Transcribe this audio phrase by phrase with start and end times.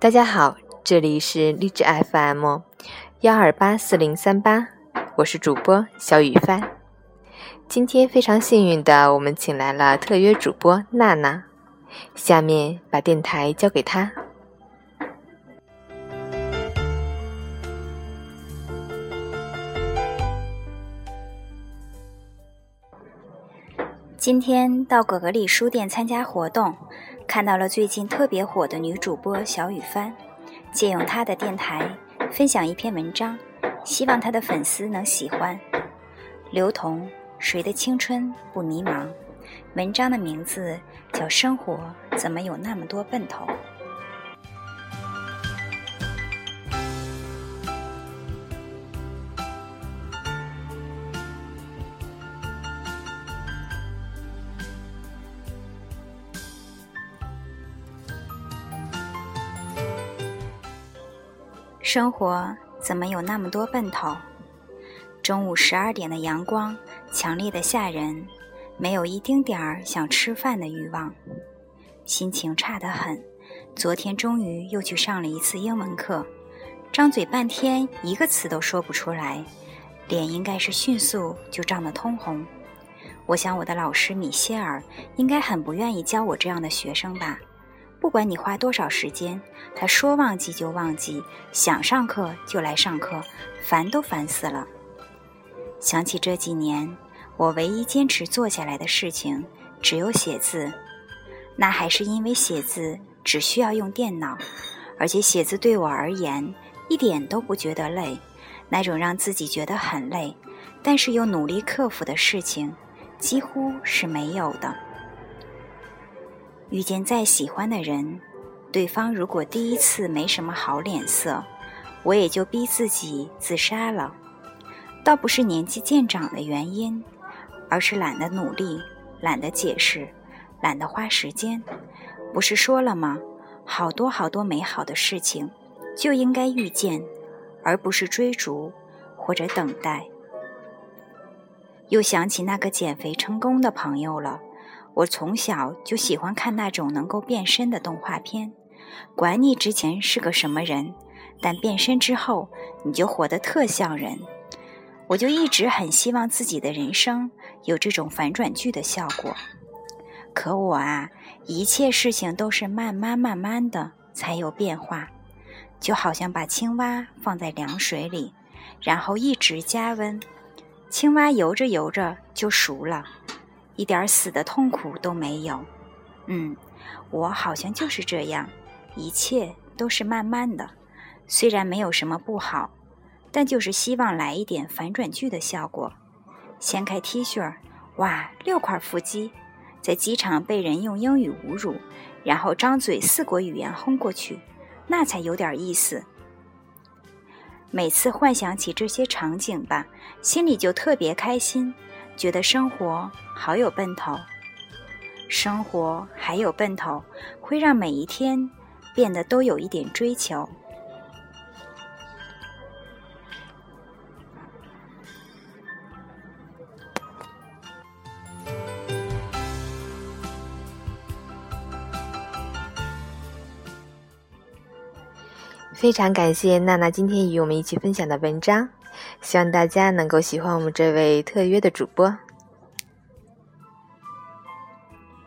[0.00, 2.60] 大家好，这里是励志 FM
[3.20, 4.66] 幺二八四零三八，
[5.16, 6.70] 我是主播小雨帆。
[7.68, 11.44] 今天非常幸运的，我们请来了特约主播娜娜，
[12.14, 14.10] 下面把电台交给她。
[24.16, 26.74] 今天到格格里书店参加活动，
[27.30, 30.12] 看到了最近特别火的女主播小雨帆，
[30.72, 31.88] 借用她的电台
[32.32, 33.38] 分享一篇文章，
[33.84, 35.56] 希望她的粉丝能喜欢。
[36.50, 37.08] 刘同，
[37.38, 39.06] 谁的青春不迷茫？
[39.74, 40.76] 文章的名字
[41.12, 41.78] 叫《生活
[42.16, 43.46] 怎么有那么多奔头》。
[61.92, 64.16] 生活怎么有那么多奔头？
[65.24, 66.76] 中午十二点的阳光
[67.10, 68.24] 强烈的吓人，
[68.76, 71.12] 没有一丁点儿想吃饭的欲望，
[72.04, 73.20] 心情差得很。
[73.74, 76.24] 昨天终于又去上了一次英文课，
[76.92, 79.44] 张嘴半天一个词都说不出来，
[80.06, 82.46] 脸应该是迅速就涨得通红。
[83.26, 84.80] 我想我的老师米歇尔
[85.16, 87.40] 应该很不愿意教我这样的学生吧。
[88.00, 89.40] 不管你花多少时间，
[89.76, 93.22] 他说忘记就忘记，想上课就来上课，
[93.62, 94.66] 烦都烦死了。
[95.78, 96.96] 想起这几年，
[97.36, 99.44] 我唯一坚持做下来的事情
[99.82, 100.72] 只有写字，
[101.56, 104.36] 那还是因为写字只需要用电脑，
[104.98, 106.54] 而且写字对我而言
[106.88, 108.18] 一点都不觉得累，
[108.70, 110.34] 那种让自己觉得很累，
[110.82, 112.74] 但是又努力克服的事情，
[113.18, 114.74] 几乎是没有的。
[116.70, 118.20] 遇见再喜欢的人，
[118.70, 121.42] 对方如果第一次没什么好脸色，
[122.04, 124.14] 我也就逼自己自杀了。
[125.04, 127.02] 倒不是年纪渐长的原因，
[127.68, 128.80] 而是懒得努力，
[129.20, 130.08] 懒得解释，
[130.62, 131.60] 懒得花时间。
[132.32, 133.18] 不是说了吗？
[133.64, 135.50] 好多好多美好的事情，
[135.96, 137.02] 就应该遇见，
[137.64, 138.72] 而不是追逐
[139.16, 140.06] 或者等待。
[141.88, 144.40] 又想起那个减肥成功的朋友了。
[144.94, 148.52] 我从小就喜欢看那种能够变身的动画片，
[149.14, 150.94] 管你之前是个什么人，
[151.40, 152.48] 但变身之后
[152.84, 154.18] 你就活得特像人。
[155.06, 157.30] 我就一直很希望自己的人生
[157.64, 159.34] 有这种反转剧的效果。
[160.32, 161.10] 可我啊，
[161.46, 165.08] 一切事情都是慢慢慢慢的才有变化，
[165.80, 168.32] 就好像把青蛙放在凉水里，
[168.80, 170.20] 然后一直加温，
[170.88, 173.04] 青蛙游着游着就熟了。
[173.80, 175.64] 一点死的痛苦都没有，
[176.26, 176.54] 嗯，
[177.10, 178.46] 我好像就是这样，
[178.94, 180.68] 一切都是慢慢的，
[181.26, 182.70] 虽然没有什么不好，
[183.32, 185.94] 但就是希望来一点反转剧的效果。
[186.58, 187.54] 掀开 T 恤，
[187.96, 189.32] 哇，六块腹肌，
[189.80, 191.74] 在机场被人用英语侮辱，
[192.22, 194.40] 然后张嘴四国语言轰过去，
[194.88, 196.04] 那才有点意思。
[197.70, 199.86] 每次幻想起这些场景吧，
[200.20, 201.72] 心里就特别开心。
[202.20, 204.14] 觉得生活好有奔头，
[205.30, 207.02] 生活还有奔头，
[207.40, 208.50] 会让每一天
[208.94, 210.46] 变得都有一点追求。
[225.80, 228.68] 非常感谢娜娜今天与我们一起分享的文章。
[229.22, 232.14] 希望大家能够喜欢我们这位特约的主播。